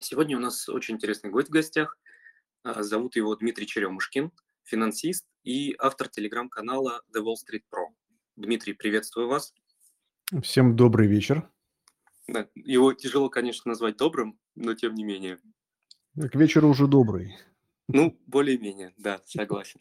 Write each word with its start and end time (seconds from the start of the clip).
Сегодня 0.00 0.36
у 0.36 0.40
нас 0.40 0.68
очень 0.68 0.94
интересный 0.94 1.30
гость 1.30 1.48
в 1.48 1.52
гостях. 1.52 1.98
А, 2.62 2.82
Зовут 2.82 3.16
его 3.16 3.34
Дмитрий 3.34 3.66
Черемушкин, 3.66 4.30
финансист 4.62 5.26
и 5.42 5.74
автор 5.78 6.08
телеграм-канала 6.08 7.02
The 7.14 7.20
Wall 7.20 7.34
Street 7.34 7.62
Pro. 7.72 7.86
Дмитрий, 8.36 8.74
приветствую 8.74 9.28
вас. 9.28 9.52
Всем 10.42 10.76
добрый 10.76 11.08
вечер. 11.08 11.50
Да, 12.28 12.48
его 12.54 12.92
тяжело, 12.92 13.28
конечно, 13.28 13.70
назвать 13.70 13.96
добрым, 13.96 14.38
но 14.54 14.74
тем 14.74 14.94
не 14.94 15.02
менее. 15.02 15.38
К 16.14 16.34
вечеру 16.36 16.68
уже 16.68 16.86
добрый. 16.86 17.36
Ну, 17.88 18.16
более-менее, 18.26 18.92
да, 18.98 19.20
согласен. 19.24 19.80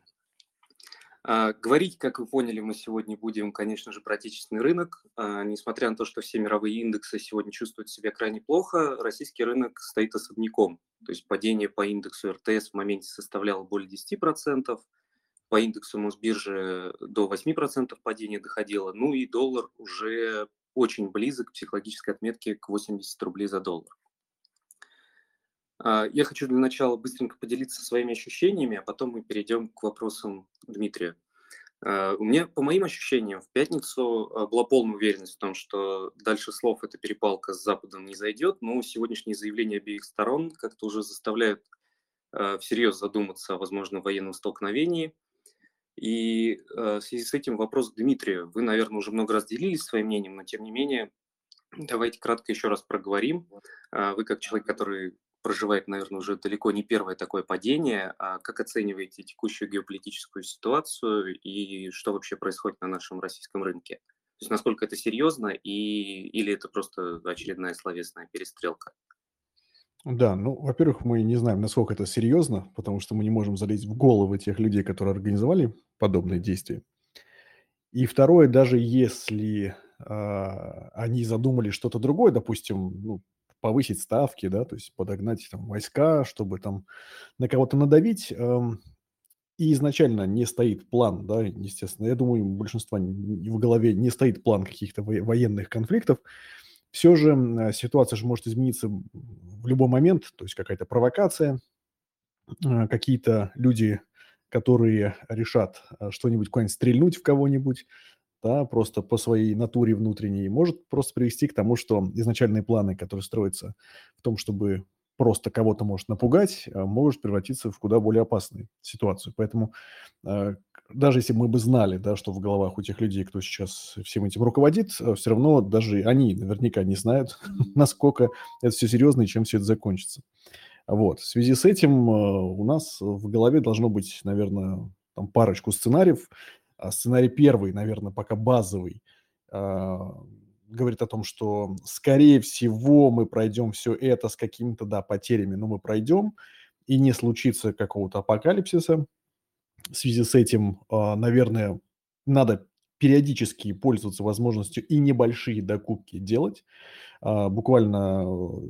А, 1.29 1.51
говорить, 1.51 1.97
как 1.97 2.19
вы 2.19 2.25
поняли, 2.25 2.61
мы 2.61 2.73
сегодня 2.73 3.17
будем, 3.17 3.51
конечно 3.51 3.91
же, 3.91 3.99
про 3.99 4.15
отечественный 4.15 4.61
рынок. 4.61 5.03
А, 5.17 5.43
несмотря 5.43 5.89
на 5.89 5.97
то, 5.97 6.05
что 6.05 6.21
все 6.21 6.39
мировые 6.39 6.79
индексы 6.79 7.19
сегодня 7.19 7.51
чувствуют 7.51 7.89
себя 7.89 8.11
крайне 8.11 8.39
плохо, 8.39 8.95
российский 8.95 9.43
рынок 9.43 9.77
стоит 9.81 10.15
особняком. 10.15 10.79
То 11.05 11.11
есть 11.11 11.27
падение 11.27 11.67
по 11.67 11.85
индексу 11.85 12.31
РТС 12.31 12.69
в 12.69 12.75
моменте 12.75 13.09
составляло 13.09 13.65
более 13.65 13.89
10%, 13.89 14.79
по 15.49 15.59
индексу 15.59 15.99
Мосбиржи 15.99 16.95
до 17.01 17.29
8% 17.29 17.89
падения 18.01 18.39
доходило, 18.39 18.93
ну 18.93 19.11
и 19.11 19.27
доллар 19.27 19.67
уже 19.77 20.47
очень 20.75 21.09
близок 21.09 21.49
к 21.49 21.53
психологической 21.53 22.13
отметке 22.13 22.55
к 22.55 22.69
80 22.69 23.21
рублей 23.23 23.47
за 23.47 23.59
доллар. 23.59 23.89
А, 25.79 26.05
я 26.11 26.23
хочу 26.23 26.47
для 26.47 26.57
начала 26.57 26.95
быстренько 26.97 27.37
поделиться 27.37 27.83
своими 27.83 28.13
ощущениями, 28.13 28.77
а 28.77 28.81
потом 28.81 29.11
мы 29.11 29.21
перейдем 29.21 29.69
к 29.69 29.83
вопросам 29.83 30.47
Дмитрия. 30.67 31.15
А, 31.81 32.15
у 32.15 32.23
меня, 32.23 32.47
по 32.47 32.61
моим 32.61 32.83
ощущениям, 32.83 33.41
в 33.41 33.49
пятницу 33.49 34.31
а, 34.33 34.47
была 34.47 34.63
полная 34.63 34.95
уверенность 34.95 35.35
в 35.35 35.39
том, 35.39 35.53
что 35.53 36.11
дальше 36.15 36.51
слов 36.51 36.83
эта 36.83 36.97
перепалка 36.97 37.53
с 37.53 37.63
Западом 37.63 38.05
не 38.05 38.15
зайдет, 38.15 38.57
но 38.61 38.81
сегодняшние 38.81 39.35
заявления 39.35 39.77
обеих 39.77 40.03
сторон 40.03 40.51
как-то 40.51 40.87
уже 40.87 41.03
заставляют 41.03 41.63
всерьез 42.59 42.99
задуматься 42.99 43.53
о 43.53 43.57
возможном 43.57 44.03
военном 44.03 44.33
столкновении. 44.33 45.13
И 45.95 46.61
в 46.75 46.99
связи 46.99 47.23
с 47.23 47.33
этим 47.33 47.55
вопрос 47.55 47.91
к 47.91 47.95
Дмитрию. 47.95 48.51
Вы, 48.53 48.63
наверное, 48.63 48.97
уже 48.97 49.11
много 49.11 49.33
раз 49.33 49.45
делились 49.45 49.81
своим 49.81 50.07
мнением, 50.07 50.35
но 50.35 50.43
тем 50.43 50.61
не 50.61 50.69
менее, 50.69 51.09
давайте 51.75 52.19
кратко 52.19 52.51
еще 52.51 52.67
раз 52.67 52.83
проговорим. 52.83 53.47
Вы, 53.91 54.25
как 54.25 54.41
человек, 54.41 54.67
который 54.67 55.15
проживает, 55.47 55.87
наверное, 55.87 56.19
уже 56.19 56.35
далеко 56.35 56.71
не 56.71 56.83
первое 56.83 57.15
такое 57.15 57.41
падение. 57.41 58.13
А 58.19 58.37
как 58.39 58.59
оцениваете 58.59 59.23
текущую 59.23 59.71
геополитическую 59.71 60.43
ситуацию 60.43 61.39
и 61.39 61.89
что 61.91 62.11
вообще 62.11 62.35
происходит 62.35 62.81
на 62.81 62.89
нашем 62.89 63.21
российском 63.21 63.63
рынке? 63.63 63.95
То 63.95 64.41
есть 64.41 64.51
насколько 64.51 64.83
это 64.83 64.97
серьезно 64.97 65.47
и, 65.47 66.27
или 66.27 66.51
это 66.51 66.67
просто 66.67 67.21
очередная 67.23 67.75
словесная 67.75 68.27
перестрелка? 68.29 68.91
Да, 70.03 70.35
ну, 70.35 70.53
во-первых, 70.53 71.05
мы 71.05 71.21
не 71.23 71.37
знаем, 71.37 71.61
насколько 71.61 71.93
это 71.93 72.05
серьезно, 72.05 72.69
потому 72.75 72.99
что 72.99 73.15
мы 73.15 73.23
не 73.23 73.29
можем 73.29 73.55
залезть 73.55 73.85
в 73.85 73.95
головы 73.95 74.39
тех 74.39 74.59
людей, 74.59 74.83
которые 74.83 75.13
организовали 75.13 75.73
подобные 75.97 76.41
действия. 76.41 76.83
И 77.93 78.05
второе, 78.05 78.49
даже 78.49 78.77
если 78.77 79.77
э, 79.99 80.03
они 80.93 81.23
задумали 81.23 81.69
что-то 81.69 81.99
другое, 81.99 82.33
допустим, 82.33 83.01
ну, 83.01 83.21
повысить 83.61 84.01
ставки, 84.01 84.47
да, 84.47 84.65
то 84.65 84.75
есть 84.75 84.93
подогнать 84.95 85.47
там 85.49 85.67
войска, 85.67 86.23
чтобы 86.25 86.59
там 86.59 86.85
на 87.37 87.47
кого-то 87.47 87.77
надавить. 87.77 88.31
Эм, 88.31 88.81
и 89.57 89.73
изначально 89.73 90.27
не 90.27 90.45
стоит 90.45 90.87
план, 90.89 91.25
да, 91.25 91.41
естественно. 91.41 92.07
Я 92.07 92.15
думаю, 92.15 92.45
у 92.45 92.55
большинства 92.55 92.99
в 92.99 93.57
голове 93.57 93.93
не 93.93 94.11
стоит 94.11 94.43
план 94.43 94.63
каких-то 94.63 95.01
военных 95.01 95.69
конфликтов. 95.69 96.19
Все 96.91 97.15
же 97.15 97.35
э, 97.35 97.73
ситуация 97.73 98.17
же 98.17 98.25
может 98.25 98.47
измениться 98.47 98.87
в 98.87 99.67
любой 99.67 99.87
момент, 99.87 100.31
то 100.35 100.45
есть 100.45 100.55
какая-то 100.55 100.85
провокация, 100.85 101.59
э, 102.63 102.87
какие-то 102.87 103.51
люди, 103.55 103.99
которые 104.49 105.15
решат 105.27 105.81
э, 105.99 106.11
что-нибудь, 106.11 106.49
куда-нибудь 106.49 106.73
стрельнуть 106.73 107.17
в 107.17 107.23
кого-нибудь, 107.23 107.85
да, 108.47 108.65
просто 108.65 109.01
по 109.01 109.17
своей 109.17 109.55
натуре 109.55 109.93
внутренней, 109.93 110.47
может 110.49 110.87
просто 110.87 111.13
привести 111.13 111.47
к 111.47 111.53
тому, 111.53 111.75
что 111.75 112.03
изначальные 112.13 112.63
планы, 112.63 112.95
которые 112.95 113.23
строятся 113.23 113.73
в 114.17 114.21
том, 114.21 114.37
чтобы 114.37 114.85
просто 115.17 115.49
кого-то 115.49 115.83
может 115.83 116.07
напугать, 116.07 116.69
а, 116.73 116.85
может 116.85 117.21
превратиться 117.21 117.71
в 117.71 117.79
куда 117.79 117.99
более 117.99 118.21
опасную 118.21 118.67
ситуацию. 118.81 119.33
Поэтому 119.35 119.73
э, 120.25 120.55
даже 120.93 121.19
если 121.19 121.33
мы 121.33 121.47
бы 121.47 121.59
знали, 121.59 121.97
да, 121.97 122.15
что 122.15 122.31
в 122.31 122.39
головах 122.39 122.77
у 122.77 122.81
тех 122.83 123.01
людей, 123.01 123.25
кто 123.25 123.41
сейчас 123.41 123.95
всем 124.03 124.25
этим 124.25 124.43
руководит, 124.43 124.91
э, 125.01 125.15
все 125.15 125.31
равно 125.31 125.59
даже 125.61 126.03
они 126.03 126.35
наверняка 126.35 126.83
не 126.83 126.95
знают, 126.95 127.39
насколько 127.75 128.29
это 128.61 128.71
все 128.71 128.87
серьезно 128.87 129.23
и 129.23 129.27
чем 129.27 129.43
все 129.43 129.57
это 129.57 129.65
закончится. 129.65 130.21
Вот. 130.87 131.19
В 131.19 131.25
связи 131.25 131.53
с 131.53 131.65
этим 131.65 132.07
у 132.07 132.63
нас 132.63 133.01
в 133.01 133.27
голове 133.27 133.59
должно 133.59 133.89
быть, 133.89 134.21
наверное, 134.23 134.89
там 135.15 135.27
парочку 135.27 135.71
сценариев, 135.71 136.29
а 136.29 136.66
сценарий 136.91 137.29
первый, 137.29 137.73
наверное, 137.73 138.11
пока 138.11 138.35
базовый, 138.35 139.01
а, 139.51 140.13
говорит 140.67 141.01
о 141.01 141.07
том, 141.07 141.23
что, 141.23 141.75
скорее 141.85 142.39
всего, 142.41 143.09
мы 143.11 143.25
пройдем 143.25 143.71
все 143.71 143.93
это 143.93 144.29
с 144.29 144.35
какими-то, 144.35 144.85
да, 144.85 145.01
потерями, 145.01 145.55
но 145.55 145.67
мы 145.67 145.79
пройдем, 145.79 146.33
и 146.85 146.97
не 146.99 147.13
случится 147.13 147.73
какого-то 147.73 148.19
апокалипсиса. 148.19 149.05
В 149.89 149.95
связи 149.95 150.23
с 150.23 150.35
этим, 150.35 150.81
а, 150.89 151.15
наверное, 151.15 151.79
надо 152.25 152.66
периодически 152.97 153.73
пользоваться 153.73 154.23
возможностью 154.23 154.85
и 154.85 154.97
небольшие 154.99 155.61
докупки 155.61 156.17
делать. 156.17 156.63
А, 157.21 157.49
буквально, 157.49 158.25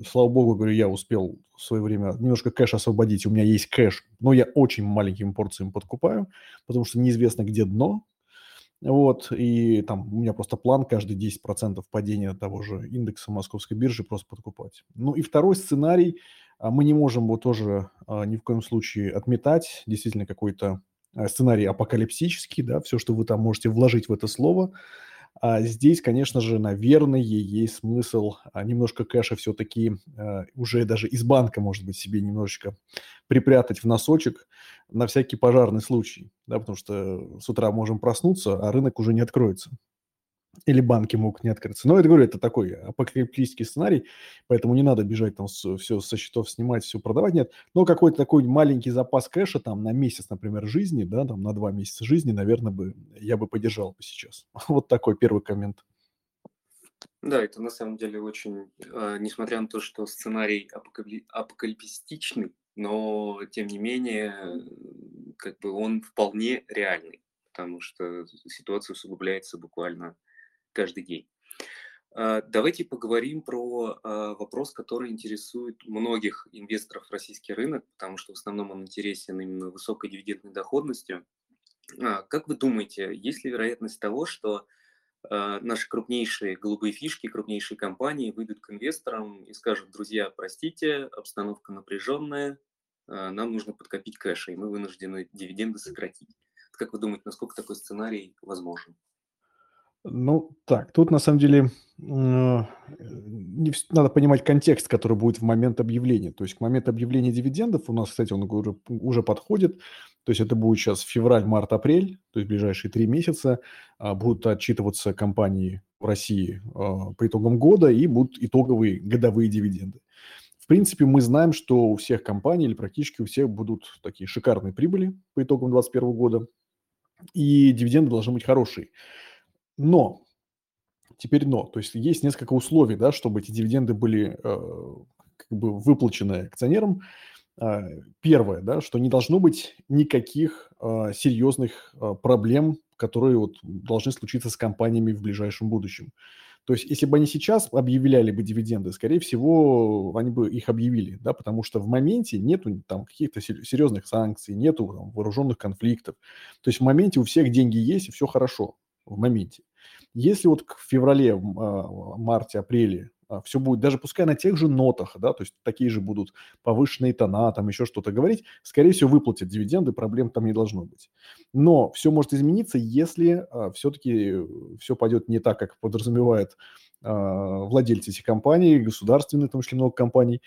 слава 0.05 0.29
богу, 0.29 0.55
говорю, 0.55 0.73
я 0.73 0.87
успел 0.87 1.39
в 1.55 1.61
свое 1.61 1.81
время 1.81 2.13
немножко 2.19 2.51
кэш 2.51 2.73
освободить. 2.73 3.25
У 3.25 3.29
меня 3.29 3.43
есть 3.43 3.67
кэш, 3.67 4.05
но 4.19 4.33
я 4.33 4.45
очень 4.55 4.85
маленькими 4.85 5.31
порциями 5.31 5.71
подкупаю, 5.71 6.27
потому 6.65 6.85
что 6.85 6.99
неизвестно, 6.99 7.43
где 7.43 7.65
дно. 7.65 8.03
Вот, 8.79 9.31
и 9.31 9.81
там 9.81 10.13
у 10.13 10.19
меня 10.19 10.33
просто 10.33 10.55
план 10.55 10.85
каждый 10.85 11.17
10% 11.17 11.81
падения 11.89 12.33
того 12.33 12.61
же 12.61 12.87
индекса 12.87 13.31
московской 13.31 13.75
биржи 13.75 14.03
просто 14.03 14.27
подкупать. 14.27 14.83
Ну 14.93 15.13
и 15.13 15.23
второй 15.23 15.55
сценарий, 15.55 16.19
а, 16.59 16.69
мы 16.69 16.83
не 16.83 16.93
можем 16.93 17.23
его 17.23 17.37
тоже 17.37 17.89
а, 18.05 18.23
ни 18.25 18.37
в 18.37 18.43
коем 18.43 18.61
случае 18.61 19.11
отметать. 19.13 19.83
Действительно, 19.87 20.27
какой-то 20.27 20.81
Э, 20.96 20.96
сценарий 21.27 21.65
апокалипсический, 21.65 22.63
да, 22.63 22.79
все, 22.81 22.97
что 22.97 23.13
вы 23.13 23.25
там 23.25 23.41
можете 23.41 23.69
вложить 23.69 24.09
в 24.09 24.13
это 24.13 24.27
слово. 24.27 24.71
А 25.39 25.61
здесь, 25.61 26.01
конечно 26.01 26.41
же, 26.41 26.57
наверное, 26.57 27.19
есть 27.19 27.75
смысл 27.75 28.35
а, 28.53 28.63
немножко 28.63 29.05
кэша 29.05 29.35
все-таки 29.35 29.93
а, 30.17 30.45
уже 30.55 30.83
даже 30.85 31.07
из 31.07 31.23
банка, 31.23 31.61
может 31.61 31.85
быть, 31.85 31.97
себе 31.97 32.21
немножечко 32.21 32.75
припрятать 33.27 33.79
в 33.79 33.85
носочек 33.85 34.47
на 34.89 35.05
всякий 35.05 35.35
пожарный 35.35 35.81
случай, 35.81 36.31
да, 36.47 36.59
потому 36.59 36.75
что 36.75 37.39
с 37.39 37.49
утра 37.49 37.71
можем 37.71 37.99
проснуться, 37.99 38.57
а 38.57 38.71
рынок 38.71 38.99
уже 38.99 39.13
не 39.13 39.21
откроется 39.21 39.71
или 40.65 40.81
банки 40.81 41.15
могут 41.15 41.43
не 41.43 41.49
открыться. 41.49 41.87
Но 41.87 41.99
это, 41.99 42.07
говорю, 42.07 42.23
это 42.23 42.39
такой 42.39 42.73
апокалиптический 42.73 43.65
сценарий, 43.65 44.05
поэтому 44.47 44.75
не 44.75 44.83
надо 44.83 45.03
бежать 45.03 45.35
там 45.35 45.47
все 45.47 45.77
со 45.77 46.17
счетов 46.17 46.49
снимать, 46.49 46.83
все 46.83 46.99
продавать, 46.99 47.33
нет. 47.33 47.51
Но 47.73 47.85
какой-то 47.85 48.17
такой 48.17 48.43
маленький 48.43 48.91
запас 48.91 49.29
кэша 49.29 49.59
там 49.59 49.83
на 49.83 49.91
месяц, 49.91 50.29
например, 50.29 50.67
жизни, 50.67 51.03
да, 51.03 51.25
там 51.25 51.41
на 51.43 51.53
два 51.53 51.71
месяца 51.71 52.05
жизни, 52.05 52.31
наверное, 52.31 52.71
бы 52.71 52.95
я 53.19 53.37
бы 53.37 53.47
поддержал 53.47 53.91
бы 53.91 53.97
сейчас. 54.01 54.45
Вот 54.67 54.87
такой 54.87 55.15
первый 55.15 55.41
коммент. 55.41 55.83
Да, 57.21 57.43
это 57.43 57.61
на 57.61 57.69
самом 57.69 57.97
деле 57.97 58.21
очень, 58.21 58.71
э, 58.79 59.17
несмотря 59.19 59.61
на 59.61 59.67
то, 59.67 59.79
что 59.79 60.05
сценарий 60.05 60.69
апокали- 60.73 61.25
апокалипсистичный, 61.29 62.53
но 62.75 63.41
тем 63.51 63.67
не 63.67 63.79
менее, 63.79 64.63
как 65.37 65.59
бы 65.59 65.71
он 65.71 66.01
вполне 66.01 66.63
реальный, 66.67 67.21
потому 67.45 67.81
что 67.81 68.25
ситуация 68.47 68.93
усугубляется 68.93 69.57
буквально 69.57 70.15
каждый 70.77 71.03
день. 71.03 71.27
А, 72.13 72.43
давайте 72.43 72.85
поговорим 72.85 73.41
про 73.41 73.99
а, 74.03 74.35
вопрос, 74.35 74.73
который 74.73 75.09
интересует 75.09 75.83
многих 75.87 76.47
инвесторов 76.51 77.07
в 77.07 77.11
российский 77.11 77.53
рынок, 77.53 77.83
потому 77.93 78.17
что 78.17 78.33
в 78.33 78.37
основном 78.37 78.69
он 78.69 78.83
интересен 78.83 79.39
именно 79.39 79.71
высокой 79.71 80.11
дивидендной 80.11 80.53
доходностью. 80.53 81.25
А, 81.99 82.21
как 82.21 82.47
вы 82.47 82.55
думаете, 82.55 83.11
есть 83.11 83.43
ли 83.43 83.49
вероятность 83.49 83.99
того, 83.99 84.25
что 84.25 84.67
наши 85.29 85.89
крупнейшие 85.89 86.55
голубые 86.55 86.93
фишки, 86.93 87.27
крупнейшие 87.27 87.77
компании 87.77 88.31
выйдут 88.31 88.61
к 88.61 88.69
инвесторам 88.69 89.43
и 89.43 89.51
скажут, 89.51 89.89
друзья, 89.91 90.29
простите, 90.29 91.09
обстановка 91.11 91.73
напряженная, 91.73 92.59
нам 93.07 93.51
нужно 93.51 93.73
подкопить 93.73 94.17
кэша, 94.17 94.51
и 94.51 94.55
мы 94.55 94.69
вынуждены 94.69 95.27
дивиденды 95.33 95.79
сократить. 95.79 96.29
Как 96.71 96.93
вы 96.93 96.99
думаете, 96.99 97.23
насколько 97.25 97.55
такой 97.55 97.75
сценарий 97.75 98.35
возможен? 98.41 98.95
Ну, 100.09 100.57
так, 100.65 100.91
тут 100.93 101.11
на 101.11 101.19
самом 101.19 101.39
деле 101.39 101.71
э, 102.01 102.63
надо 103.89 104.09
понимать 104.09 104.43
контекст, 104.43 104.87
который 104.87 105.17
будет 105.17 105.39
в 105.39 105.41
момент 105.41 105.79
объявления. 105.81 106.31
То 106.31 106.43
есть 106.43 106.55
к 106.55 106.61
моменту 106.61 106.91
объявления 106.91 107.31
дивидендов 107.31 107.89
у 107.89 107.93
нас, 107.93 108.09
кстати, 108.09 108.31
он 108.31 108.43
уже, 108.43 108.75
уже 108.87 109.21
подходит. 109.21 109.79
То 110.23 110.31
есть 110.31 110.41
это 110.41 110.55
будет 110.55 110.79
сейчас 110.79 111.01
февраль, 111.01 111.45
март, 111.45 111.71
апрель, 111.73 112.19
то 112.31 112.39
есть 112.39 112.49
ближайшие 112.49 112.91
три 112.91 113.07
месяца 113.07 113.59
а, 113.97 114.13
будут 114.13 114.45
отчитываться 114.45 115.13
компании 115.13 115.81
в 116.01 116.05
России 116.05 116.61
а, 116.75 117.13
по 117.13 117.27
итогам 117.27 117.57
года 117.57 117.87
и 117.87 118.07
будут 118.07 118.37
итоговые 118.41 118.99
годовые 118.99 119.49
дивиденды. 119.49 120.01
В 120.59 120.67
принципе, 120.67 121.05
мы 121.05 121.21
знаем, 121.21 121.53
что 121.53 121.77
у 121.77 121.95
всех 121.95 122.23
компаний 122.23 122.65
или 122.65 122.73
практически 122.73 123.21
у 123.21 123.25
всех 123.25 123.49
будут 123.49 123.85
такие 124.03 124.27
шикарные 124.27 124.73
прибыли 124.73 125.17
по 125.33 125.43
итогам 125.43 125.71
2021 125.71 126.11
года, 126.11 126.47
и 127.33 127.71
дивиденды 127.71 128.09
должны 128.09 128.33
быть 128.33 128.43
хорошие. 128.43 128.89
Но, 129.77 130.21
теперь 131.17 131.47
но, 131.47 131.65
то 131.65 131.79
есть 131.79 131.95
есть 131.95 132.23
несколько 132.23 132.53
условий, 132.53 132.95
да, 132.95 133.11
чтобы 133.11 133.41
эти 133.41 133.51
дивиденды 133.51 133.93
были 133.93 134.37
э, 134.43 134.95
как 135.37 135.47
бы 135.49 135.79
выплачены 135.79 136.47
акционерам. 136.47 137.01
Э, 137.59 137.81
первое, 138.21 138.61
да, 138.61 138.81
что 138.81 138.99
не 138.99 139.09
должно 139.09 139.39
быть 139.39 139.75
никаких 139.89 140.71
э, 140.81 141.13
серьезных 141.13 141.93
э, 141.95 142.15
проблем, 142.21 142.77
которые 142.97 143.37
вот 143.37 143.55
должны 143.63 144.11
случиться 144.11 144.49
с 144.49 144.57
компаниями 144.57 145.11
в 145.13 145.21
ближайшем 145.21 145.69
будущем. 145.69 146.11
То 146.65 146.73
есть, 146.73 146.85
если 146.85 147.05
бы 147.05 147.15
они 147.15 147.27
сейчас 147.27 147.69
объявляли 147.71 148.29
бы 148.29 148.43
дивиденды, 148.43 148.91
скорее 148.91 149.21
всего, 149.21 150.13
они 150.17 150.31
бы 150.31 150.49
их 150.49 150.67
объявили, 150.67 151.17
да, 151.21 151.31
потому 151.31 151.63
что 151.63 151.79
в 151.79 151.87
моменте 151.87 152.37
нету 152.39 152.83
там 152.87 153.05
каких-то 153.05 153.39
серьезных 153.39 154.05
санкций, 154.05 154.53
нету 154.53 154.85
там, 154.87 155.11
вооруженных 155.11 155.57
конфликтов. 155.57 156.15
То 156.61 156.69
есть 156.69 156.81
в 156.81 156.83
моменте 156.83 157.21
у 157.21 157.23
всех 157.23 157.51
деньги 157.51 157.77
есть 157.77 158.09
и 158.09 158.11
все 158.11 158.27
хорошо 158.27 158.75
в 159.05 159.17
моменте. 159.17 159.63
Если 160.19 160.47
вот 160.47 160.63
к 160.63 160.79
феврале, 160.79 161.33
а, 161.33 161.37
марте, 161.37 162.57
апреле 162.57 163.11
а, 163.29 163.39
все 163.41 163.59
будет, 163.59 163.81
даже 163.81 163.99
пускай 163.99 164.25
на 164.25 164.33
тех 164.33 164.57
же 164.57 164.67
нотах, 164.67 165.15
да, 165.19 165.31
то 165.31 165.43
есть 165.43 165.53
такие 165.61 165.91
же 165.91 166.01
будут 166.01 166.33
повышенные 166.63 167.13
тона, 167.13 167.51
там 167.51 167.67
еще 167.67 167.85
что-то 167.85 168.11
говорить, 168.11 168.43
скорее 168.63 168.93
всего, 168.93 169.11
выплатят 169.11 169.47
дивиденды, 169.47 169.91
проблем 169.91 170.31
там 170.31 170.45
не 170.45 170.53
должно 170.53 170.85
быть. 170.85 171.11
Но 171.53 171.91
все 171.91 172.09
может 172.09 172.33
измениться, 172.33 172.79
если 172.79 173.45
а, 173.51 173.69
все-таки 173.73 174.37
все 174.79 174.95
пойдет 174.95 175.29
не 175.29 175.37
так, 175.37 175.59
как 175.59 175.79
подразумевает 175.79 176.57
владельцы 176.99 178.09
этих 178.09 178.23
компаний, 178.23 178.79
государственные, 178.79 179.49
в 179.49 179.51
том 179.51 179.61
числе 179.61 179.75
много 179.75 179.93
компаний, 179.93 180.41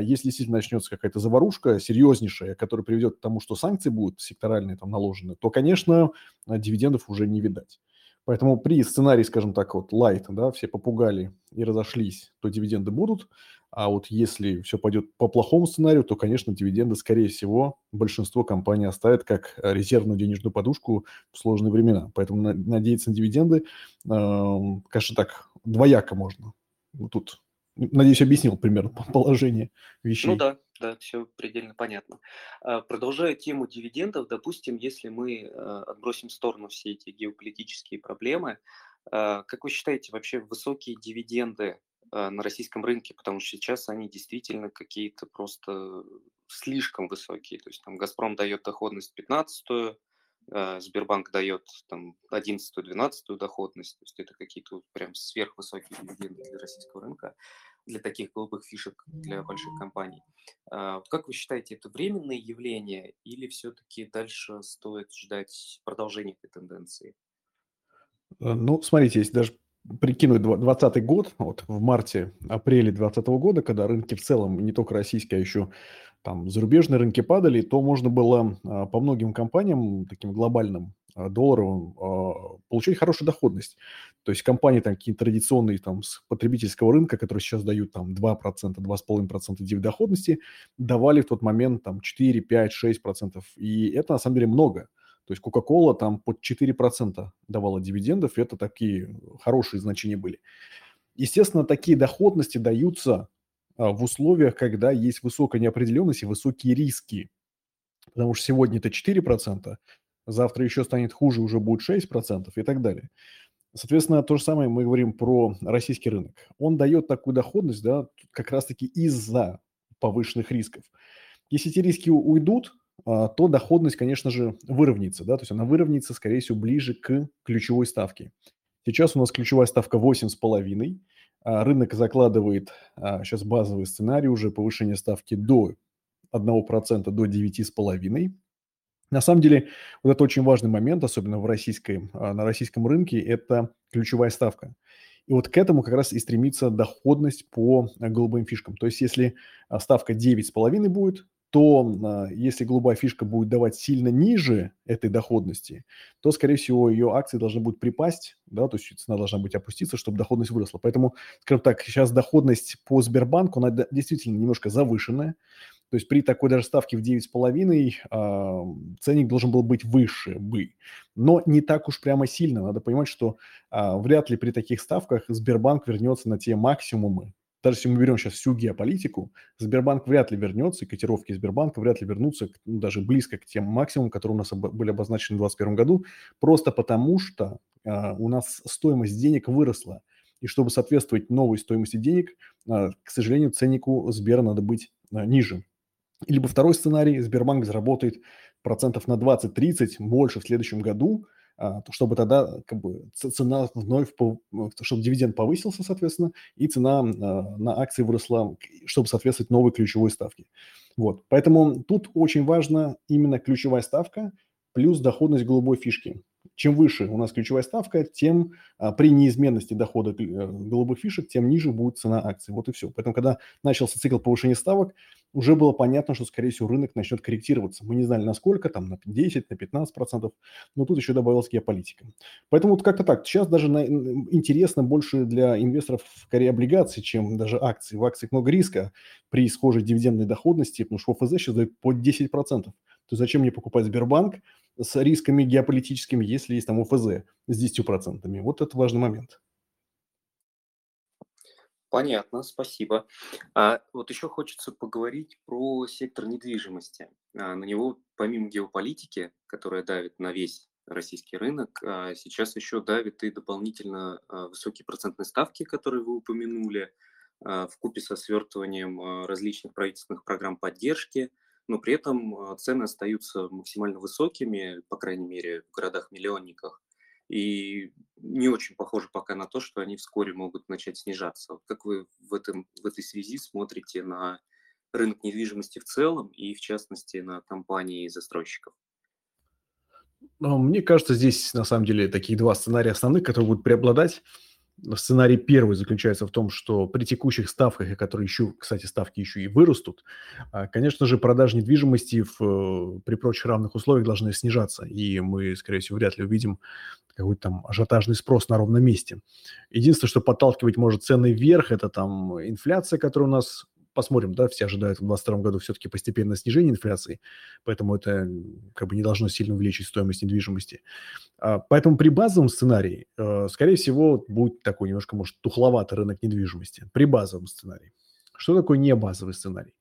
если 0.00 0.24
действительно 0.24 0.58
начнется 0.58 0.90
какая-то 0.90 1.20
заварушка 1.20 1.78
серьезнейшая, 1.78 2.56
которая 2.56 2.84
приведет 2.84 3.18
к 3.18 3.20
тому, 3.20 3.38
что 3.38 3.54
санкции 3.54 3.88
будут 3.88 4.20
секторальные 4.20 4.76
там 4.76 4.90
наложены, 4.90 5.36
то, 5.36 5.48
конечно, 5.48 6.10
дивидендов 6.48 7.08
уже 7.08 7.28
не 7.28 7.40
видать. 7.40 7.78
Поэтому 8.24 8.58
при 8.58 8.82
сценарии, 8.84 9.24
скажем 9.24 9.52
так, 9.52 9.74
вот 9.74 9.92
light, 9.92 10.24
да, 10.28 10.52
все 10.52 10.68
попугали 10.68 11.32
и 11.50 11.64
разошлись, 11.64 12.32
то 12.40 12.48
дивиденды 12.48 12.90
будут. 12.90 13.28
А 13.70 13.88
вот 13.88 14.06
если 14.08 14.60
все 14.62 14.78
пойдет 14.78 15.06
по 15.16 15.28
плохому 15.28 15.66
сценарию, 15.66 16.04
то, 16.04 16.14
конечно, 16.14 16.54
дивиденды, 16.54 16.94
скорее 16.94 17.28
всего, 17.28 17.78
большинство 17.90 18.44
компаний 18.44 18.84
оставят 18.84 19.24
как 19.24 19.54
резервную 19.62 20.18
денежную 20.18 20.52
подушку 20.52 21.06
в 21.32 21.38
сложные 21.38 21.72
времена. 21.72 22.10
Поэтому 22.14 22.42
надеяться 22.52 23.10
на 23.10 23.16
дивиденды, 23.16 23.64
э, 24.08 24.58
конечно, 24.88 25.16
так 25.16 25.48
двояко 25.64 26.14
можно. 26.14 26.52
Тут, 27.10 27.41
надеюсь, 27.76 28.22
объяснил 28.22 28.56
примерно 28.56 28.90
положение 29.12 29.70
вещей. 30.02 30.28
Ну 30.28 30.36
да, 30.36 30.58
да, 30.80 30.96
все 30.96 31.26
предельно 31.36 31.74
понятно. 31.74 32.18
А, 32.60 32.80
продолжая 32.80 33.34
тему 33.34 33.66
дивидендов, 33.66 34.28
допустим, 34.28 34.76
если 34.76 35.08
мы 35.08 35.46
а, 35.46 35.82
отбросим 35.84 36.28
в 36.28 36.32
сторону 36.32 36.68
все 36.68 36.92
эти 36.92 37.10
геополитические 37.10 38.00
проблемы, 38.00 38.58
а, 39.10 39.42
как 39.44 39.64
вы 39.64 39.70
считаете, 39.70 40.12
вообще 40.12 40.40
высокие 40.40 40.96
дивиденды 41.00 41.78
на 42.10 42.42
российском 42.42 42.84
рынке, 42.84 43.14
потому 43.14 43.40
что 43.40 43.56
сейчас 43.56 43.88
они 43.88 44.06
действительно 44.06 44.68
какие-то 44.68 45.24
просто 45.24 46.02
слишком 46.46 47.08
высокие. 47.08 47.58
То 47.58 47.70
есть 47.70 47.82
там 47.82 47.96
«Газпром» 47.96 48.36
дает 48.36 48.64
доходность 48.64 49.14
15 49.14 49.96
Сбербанк 50.48 51.30
дает 51.30 51.66
там 51.88 52.16
11-12 52.30 53.36
доходность, 53.38 53.98
то 53.98 54.04
есть 54.04 54.18
это 54.20 54.34
какие-то 54.34 54.82
прям 54.92 55.14
сверхвысокие 55.14 55.98
дивиденды 56.02 56.42
для 56.42 56.58
российского 56.58 57.02
рынка 57.02 57.34
для 57.86 57.98
таких 58.00 58.32
голубых 58.32 58.64
фишек 58.64 59.02
для 59.06 59.42
больших 59.42 59.78
компаний. 59.78 60.22
А, 60.70 61.00
как 61.10 61.26
вы 61.26 61.32
считаете, 61.32 61.74
это 61.74 61.88
временное 61.88 62.36
явление 62.36 63.14
или 63.24 63.48
все-таки 63.48 64.06
дальше 64.06 64.62
стоит 64.62 65.12
ждать 65.12 65.80
продолжения 65.84 66.32
этой 66.32 66.48
тенденции? 66.48 67.14
Э, 68.40 68.54
ну, 68.54 68.80
смотрите, 68.82 69.18
если 69.18 69.32
даже 69.32 69.58
прикинуть 70.00 70.42
2020 70.42 71.04
год, 71.04 71.34
вот 71.38 71.64
в 71.66 71.80
марте-апреле 71.80 72.92
2020 72.92 73.26
года, 73.28 73.62
когда 73.62 73.86
рынки 73.86 74.14
в 74.14 74.22
целом, 74.22 74.60
не 74.60 74.72
только 74.72 74.94
российские, 74.94 75.38
а 75.38 75.40
еще 75.40 75.68
там 76.22 76.48
зарубежные 76.50 76.98
рынки 76.98 77.20
падали, 77.20 77.62
то 77.62 77.80
можно 77.82 78.08
было 78.08 78.56
а, 78.64 78.86
по 78.86 79.00
многим 79.00 79.32
компаниям, 79.32 80.06
таким 80.06 80.32
глобальным, 80.32 80.94
а, 81.16 81.28
долларовым, 81.28 81.94
а, 81.98 82.58
получать 82.68 82.96
хорошую 82.96 83.26
доходность. 83.26 83.76
То 84.22 84.30
есть 84.30 84.42
компании 84.42 84.80
там 84.80 84.94
какие-то 84.94 85.24
традиционные 85.24 85.78
там 85.78 86.02
с 86.02 86.22
потребительского 86.28 86.92
рынка, 86.92 87.16
которые 87.16 87.42
сейчас 87.42 87.64
дают 87.64 87.92
там 87.92 88.14
2%, 88.14 88.80
2,5% 88.80 89.80
доходности, 89.80 90.38
давали 90.78 91.22
в 91.22 91.26
тот 91.26 91.42
момент 91.42 91.82
там 91.82 92.00
4, 92.00 92.40
5, 92.40 92.72
6%. 92.72 93.42
И 93.56 93.90
это 93.90 94.12
на 94.12 94.18
самом 94.18 94.34
деле 94.34 94.46
много. 94.46 94.88
То 95.32 95.34
есть 95.34 95.42
Coca-Cola 95.42 95.96
там 95.96 96.18
под 96.18 96.40
4% 96.40 97.30
давала 97.48 97.80
дивидендов, 97.80 98.36
это 98.36 98.58
такие 98.58 99.18
хорошие 99.40 99.80
значения 99.80 100.18
были. 100.18 100.40
Естественно, 101.14 101.64
такие 101.64 101.96
доходности 101.96 102.58
даются 102.58 103.28
а, 103.78 103.92
в 103.92 104.02
условиях, 104.02 104.54
когда 104.56 104.90
есть 104.90 105.22
высокая 105.22 105.58
неопределенность 105.58 106.22
и 106.22 106.26
высокие 106.26 106.74
риски. 106.74 107.30
Потому 108.12 108.34
что 108.34 108.44
сегодня 108.44 108.78
это 108.78 108.90
4%, 108.90 109.76
завтра 110.26 110.64
еще 110.64 110.84
станет 110.84 111.14
хуже, 111.14 111.40
уже 111.40 111.60
будет 111.60 111.88
6% 111.88 112.50
и 112.54 112.62
так 112.62 112.82
далее. 112.82 113.08
Соответственно, 113.74 114.22
то 114.22 114.36
же 114.36 114.44
самое 114.44 114.68
мы 114.68 114.84
говорим 114.84 115.14
про 115.14 115.56
российский 115.62 116.10
рынок. 116.10 116.36
Он 116.58 116.76
дает 116.76 117.08
такую 117.08 117.32
доходность, 117.32 117.82
да, 117.82 118.06
как 118.32 118.50
раз-таки 118.50 118.84
из-за 118.84 119.60
повышенных 119.98 120.50
рисков. 120.50 120.84
Если 121.48 121.70
эти 121.70 121.78
риски 121.78 122.10
уйдут, 122.10 122.74
то 123.04 123.48
доходность, 123.48 123.96
конечно 123.96 124.30
же, 124.30 124.56
выровняется, 124.68 125.24
да, 125.24 125.36
то 125.36 125.42
есть 125.42 125.52
она 125.52 125.64
выровняется, 125.64 126.14
скорее 126.14 126.40
всего, 126.40 126.58
ближе 126.58 126.94
к 126.94 127.28
ключевой 127.44 127.86
ставке. 127.86 128.32
Сейчас 128.84 129.14
у 129.16 129.20
нас 129.20 129.30
ключевая 129.30 129.66
ставка 129.66 129.98
8,5, 129.98 130.98
а 131.44 131.64
рынок 131.64 131.94
закладывает 131.94 132.70
сейчас 132.96 133.42
а, 133.42 133.46
базовый 133.46 133.86
сценарий 133.86 134.28
уже 134.28 134.50
повышение 134.50 134.96
ставки 134.96 135.34
до 135.34 135.74
1% 136.34 137.02
до 137.02 137.24
9,5%. 137.26 138.32
На 139.10 139.20
самом 139.20 139.42
деле, 139.42 139.68
вот 140.02 140.12
это 140.12 140.24
очень 140.24 140.42
важный 140.42 140.70
момент, 140.70 141.04
особенно 141.04 141.38
в 141.38 141.44
российской, 141.44 142.08
на 142.14 142.44
российском 142.44 142.86
рынке, 142.86 143.20
это 143.20 143.70
ключевая 143.90 144.30
ставка. 144.30 144.74
И 145.26 145.32
вот 145.34 145.48
к 145.48 145.56
этому 145.56 145.82
как 145.82 145.94
раз 145.94 146.12
и 146.12 146.18
стремится 146.18 146.70
доходность 146.70 147.48
по 147.50 147.88
голубым 147.98 148.46
фишкам. 148.46 148.76
То 148.76 148.86
есть 148.86 149.00
если 149.00 149.36
ставка 149.78 150.14
9,5 150.14 150.88
будет, 150.88 151.26
то 151.52 151.86
а, 152.02 152.28
если 152.32 152.64
голубая 152.64 152.96
фишка 152.96 153.26
будет 153.26 153.50
давать 153.50 153.74
сильно 153.74 154.08
ниже 154.08 154.72
этой 154.86 155.10
доходности, 155.10 155.84
то, 156.22 156.32
скорее 156.32 156.56
всего, 156.56 156.88
ее 156.88 157.14
акции 157.14 157.36
должны 157.36 157.60
будут 157.60 157.78
припасть, 157.78 158.38
да, 158.46 158.66
то 158.68 158.78
есть 158.78 158.98
цена 158.98 159.18
должна 159.18 159.38
быть 159.38 159.54
опуститься, 159.54 159.98
чтобы 159.98 160.16
доходность 160.16 160.50
выросла. 160.50 160.78
Поэтому, 160.78 161.14
скажем 161.42 161.62
так, 161.62 161.82
сейчас 161.82 162.10
доходность 162.10 162.78
по 162.86 163.02
Сбербанку, 163.02 163.62
она 163.62 163.86
действительно 163.90 164.38
немножко 164.38 164.70
завышенная. 164.70 165.34
То 165.90 165.96
есть 165.96 166.08
при 166.08 166.22
такой 166.22 166.48
даже 166.48 166.64
ставке 166.64 166.96
в 166.96 167.02
9,5 167.02 167.92
э, 168.10 168.96
ценник 169.00 169.28
должен 169.28 169.50
был 169.50 169.62
быть 169.62 169.84
выше 169.84 170.38
бы. 170.38 170.72
Но 171.14 171.42
не 171.44 171.60
так 171.60 171.86
уж 171.86 172.00
прямо 172.00 172.26
сильно. 172.26 172.62
Надо 172.62 172.80
понимать, 172.80 173.08
что 173.08 173.36
э, 173.70 173.96
вряд 173.98 174.30
ли 174.30 174.38
при 174.38 174.52
таких 174.52 174.80
ставках 174.80 175.24
Сбербанк 175.28 175.86
вернется 175.86 176.30
на 176.30 176.38
те 176.38 176.56
максимумы, 176.56 177.34
даже 177.62 177.78
если 177.78 177.88
мы 177.88 178.00
берем 178.00 178.18
сейчас 178.18 178.34
всю 178.34 178.54
геополитику, 178.54 179.32
Сбербанк 179.58 180.06
вряд 180.06 180.30
ли 180.30 180.36
вернется, 180.36 180.84
и 180.84 180.88
котировки 180.88 181.32
Сбербанка 181.32 181.80
вряд 181.80 182.00
ли 182.00 182.06
вернутся 182.06 182.48
ну, 182.64 182.80
даже 182.80 183.00
близко 183.00 183.38
к 183.38 183.44
тем 183.44 183.64
максимумам, 183.64 184.10
которые 184.10 184.36
у 184.36 184.38
нас 184.38 184.52
были 184.52 184.90
обозначены 184.90 185.36
в 185.36 185.40
2021 185.40 185.74
году, 185.76 186.04
просто 186.40 186.72
потому 186.72 187.18
что 187.18 187.58
а, 187.84 188.14
у 188.14 188.28
нас 188.28 188.62
стоимость 188.66 189.20
денег 189.20 189.48
выросла. 189.48 190.02
И 190.40 190.48
чтобы 190.48 190.70
соответствовать 190.70 191.30
новой 191.30 191.58
стоимости 191.58 191.96
денег, 191.96 192.30
а, 192.68 192.90
к 193.02 193.10
сожалению, 193.10 193.50
ценнику 193.50 194.10
Сбера 194.10 194.42
надо 194.42 194.60
быть 194.60 194.92
а, 195.12 195.24
ниже. 195.24 195.64
Либо 196.26 196.48
второй 196.48 196.74
сценарий, 196.74 197.20
Сбербанк 197.20 197.64
заработает 197.64 198.20
процентов 198.62 199.06
на 199.06 199.14
20-30 199.14 199.96
больше 200.00 200.40
в 200.40 200.44
следующем 200.44 200.80
году– 200.80 201.26
чтобы 201.90 202.16
тогда 202.16 202.60
как 202.66 202.80
бы 202.80 203.08
цена 203.14 203.68
вновь, 203.74 204.12
чтобы 204.80 205.02
дивиденд 205.02 205.36
повысился, 205.36 205.82
соответственно, 205.82 206.32
и 206.56 206.66
цена 206.66 207.00
а, 207.00 207.02
на 207.58 207.80
акции 207.80 208.02
выросла, 208.02 208.56
чтобы 208.86 209.08
соответствовать 209.08 209.50
новой 209.50 209.72
ключевой 209.72 210.10
ставке. 210.10 210.46
Вот. 210.96 211.24
Поэтому 211.28 211.82
тут 211.82 212.10
очень 212.14 212.44
важна 212.44 212.96
именно 213.08 213.38
ключевая 213.38 213.82
ставка 213.82 214.32
плюс 214.72 215.00
доходность 215.00 215.44
голубой 215.44 215.76
фишки. 215.76 216.22
Чем 216.54 216.74
выше 216.74 217.06
у 217.06 217.16
нас 217.16 217.32
ключевая 217.32 217.62
ставка, 217.62 218.04
тем 218.04 218.52
а, 218.78 218.92
при 218.92 219.10
неизменности 219.10 219.74
дохода 219.74 220.10
э, 220.10 220.14
голубых 220.24 220.98
фишек, 220.98 221.28
тем 221.28 221.48
ниже 221.48 221.70
будет 221.72 221.98
цена 221.98 222.20
акций. 222.22 222.52
Вот 222.52 222.68
и 222.68 222.72
все. 222.72 222.90
Поэтому, 222.90 223.14
когда 223.14 223.38
начался 223.62 223.98
цикл 223.98 224.18
повышения 224.18 224.54
ставок, 224.54 224.94
уже 225.32 225.56
было 225.56 225.72
понятно, 225.72 226.14
что, 226.14 226.24
скорее 226.24 226.50
всего, 226.50 226.68
рынок 226.68 226.94
начнет 226.94 227.20
корректироваться. 227.20 227.84
Мы 227.84 227.94
не 227.94 228.04
знали, 228.04 228.24
насколько, 228.24 228.68
там, 228.68 228.88
на 228.88 228.98
10, 229.04 229.50
на 229.50 229.56
15 229.56 229.94
процентов, 229.94 230.32
но 230.76 230.84
тут 230.84 230.98
еще 230.98 231.12
добавилась 231.12 231.48
геополитика. 231.50 232.06
Поэтому 232.50 232.74
вот 232.74 232.82
как-то 232.82 233.04
так. 233.04 233.26
Сейчас 233.26 233.46
даже 233.48 233.68
на, 233.70 233.84
интересно 233.84 234.82
больше 234.82 235.24
для 235.24 235.58
инвесторов 235.58 236.02
скорее 236.16 236.50
облигации, 236.50 237.00
чем 237.00 237.38
даже 237.38 237.58
акции. 237.60 237.96
В 237.96 238.04
акциях 238.04 238.32
много 238.32 238.50
риска 238.50 238.92
при 239.30 239.48
схожей 239.48 239.82
дивидендной 239.82 240.26
доходности, 240.26 240.82
потому 240.82 240.98
что 240.98 241.12
ОФЗ 241.12 241.30
сейчас 241.30 241.54
дает 241.54 241.78
под 241.80 242.00
10 242.00 242.30
процентов. 242.30 242.74
То 243.08 243.16
зачем 243.16 243.42
мне 243.42 243.52
покупать 243.52 243.86
Сбербанк 243.86 244.36
с 244.80 244.96
рисками 245.00 245.44
геополитическими, 245.44 246.24
если 246.24 246.54
есть 246.54 246.66
там 246.66 246.80
ОФЗ 246.80 247.24
с 247.46 247.58
10 247.58 247.84
процентами? 247.84 248.40
Вот 248.40 248.60
это 248.60 248.76
важный 248.76 249.00
момент. 249.00 249.40
Понятно, 251.92 252.42
спасибо. 252.42 253.06
А 253.54 253.82
вот 253.92 254.08
еще 254.08 254.26
хочется 254.30 254.72
поговорить 254.72 255.38
про 255.44 255.86
сектор 255.86 256.26
недвижимости. 256.26 257.10
А, 257.38 257.54
на 257.54 257.64
него, 257.64 258.00
помимо 258.16 258.48
геополитики, 258.48 259.30
которая 259.46 259.82
давит 259.82 260.18
на 260.18 260.32
весь 260.32 260.70
российский 260.86 261.36
рынок, 261.36 261.82
а, 261.84 262.14
сейчас 262.14 262.56
еще 262.56 262.80
давит 262.80 263.22
и 263.24 263.30
дополнительно 263.30 264.22
а, 264.28 264.48
высокие 264.48 264.86
процентные 264.86 265.26
ставки, 265.26 265.64
которые 265.64 266.02
вы 266.02 266.16
упомянули, 266.16 266.94
в 267.44 267.72
купе 267.80 268.00
со 268.00 268.14
свертыванием 268.14 269.26
различных 269.26 269.74
правительственных 269.74 270.22
программ 270.24 270.56
поддержки, 270.56 271.32
но 271.66 271.80
при 271.80 271.94
этом 271.94 272.56
цены 272.56 272.84
остаются 272.84 273.48
максимально 273.48 273.98
высокими, 273.98 274.80
по 274.88 274.96
крайней 274.96 275.26
мере, 275.26 275.62
в 275.62 275.74
городах-миллионниках. 275.74 276.80
И 277.32 277.94
не 278.18 278.48
очень 278.48 278.76
похоже 278.76 279.08
пока 279.10 279.34
на 279.34 279.46
то, 279.46 279.58
что 279.58 279.80
они 279.80 279.96
вскоре 279.96 280.34
могут 280.34 280.68
начать 280.68 280.98
снижаться. 280.98 281.58
Как 281.66 281.86
вы 281.86 282.06
в, 282.20 282.34
этом, 282.34 282.66
в 282.82 282.86
этой 282.86 283.02
связи 283.02 283.38
смотрите 283.38 284.02
на 284.02 284.38
рынок 284.92 285.24
недвижимости 285.24 285.78
в 285.78 285.84
целом 285.84 286.28
и, 286.28 286.52
в 286.54 286.60
частности, 286.60 287.16
на 287.16 287.40
компании 287.40 288.06
застройщиков? 288.08 288.74
Ну, 290.40 290.58
мне 290.58 290.82
кажется, 290.82 291.14
здесь 291.14 291.54
на 291.54 291.64
самом 291.64 291.86
деле 291.86 292.06
такие 292.06 292.38
два 292.38 292.54
сценария 292.54 292.90
основных, 292.90 293.24
которые 293.24 293.48
будут 293.48 293.64
преобладать. 293.64 294.22
Сценарий 294.96 295.36
первый 295.36 295.76
заключается 295.76 296.26
в 296.26 296.30
том, 296.30 296.50
что 296.50 296.86
при 296.86 297.04
текущих 297.04 297.48
ставках, 297.48 297.96
которые 297.96 298.24
еще, 298.24 298.52
кстати, 298.58 298.86
ставки 298.86 299.20
еще 299.20 299.42
и 299.42 299.48
вырастут, 299.48 300.04
а, 300.50 300.66
конечно 300.66 301.06
же, 301.06 301.18
продажи 301.18 301.56
недвижимости 301.56 302.22
в, 302.22 302.40
э, 302.40 303.00
при 303.04 303.14
прочих 303.14 303.46
равных 303.46 303.74
условиях 303.74 304.06
должны 304.06 304.32
снижаться, 304.32 304.84
и 304.84 305.20
мы, 305.20 305.54
скорее 305.56 305.80
всего, 305.80 305.98
вряд 305.98 306.18
ли 306.18 306.24
увидим 306.24 306.58
какой-то 307.14 307.42
там 307.42 307.66
ажиотажный 307.66 308.14
спрос 308.14 308.48
на 308.48 308.56
ровном 308.56 308.82
месте. 308.82 309.20
Единственное, 309.70 310.08
что 310.08 310.20
подталкивать 310.20 310.76
может 310.76 311.04
цены 311.04 311.32
вверх, 311.32 311.70
это 311.70 311.88
там 311.88 312.40
инфляция, 312.40 312.98
которая 312.98 313.28
у 313.28 313.32
нас 313.32 313.66
посмотрим, 313.94 314.34
да, 314.34 314.48
все 314.48 314.66
ожидают 314.66 314.98
в 314.98 315.02
2022 315.02 315.38
году 315.38 315.58
все-таки 315.58 315.88
постепенное 315.88 316.36
снижение 316.36 316.70
инфляции, 316.70 317.20
поэтому 317.64 317.96
это 317.96 318.28
как 318.74 318.88
бы 318.88 318.96
не 318.96 319.02
должно 319.02 319.28
сильно 319.28 319.54
увеличить 319.54 319.86
стоимость 319.86 320.22
недвижимости. 320.22 320.82
А, 321.38 321.58
поэтому 321.58 321.96
при 321.96 322.08
базовом 322.08 322.48
сценарии, 322.48 323.06
э, 323.16 323.48
скорее 323.48 323.76
всего, 323.76 324.24
будет 324.28 324.62
такой 324.62 324.88
немножко, 324.88 325.16
может, 325.16 325.36
тухловатый 325.40 325.98
рынок 325.98 326.22
недвижимости. 326.22 326.88
При 326.92 327.04
базовом 327.04 327.46
сценарии. 327.46 327.92
Что 328.36 328.56
такое 328.56 328.76
не 328.76 328.94
базовый 328.96 329.34
сценарий? 329.34 329.74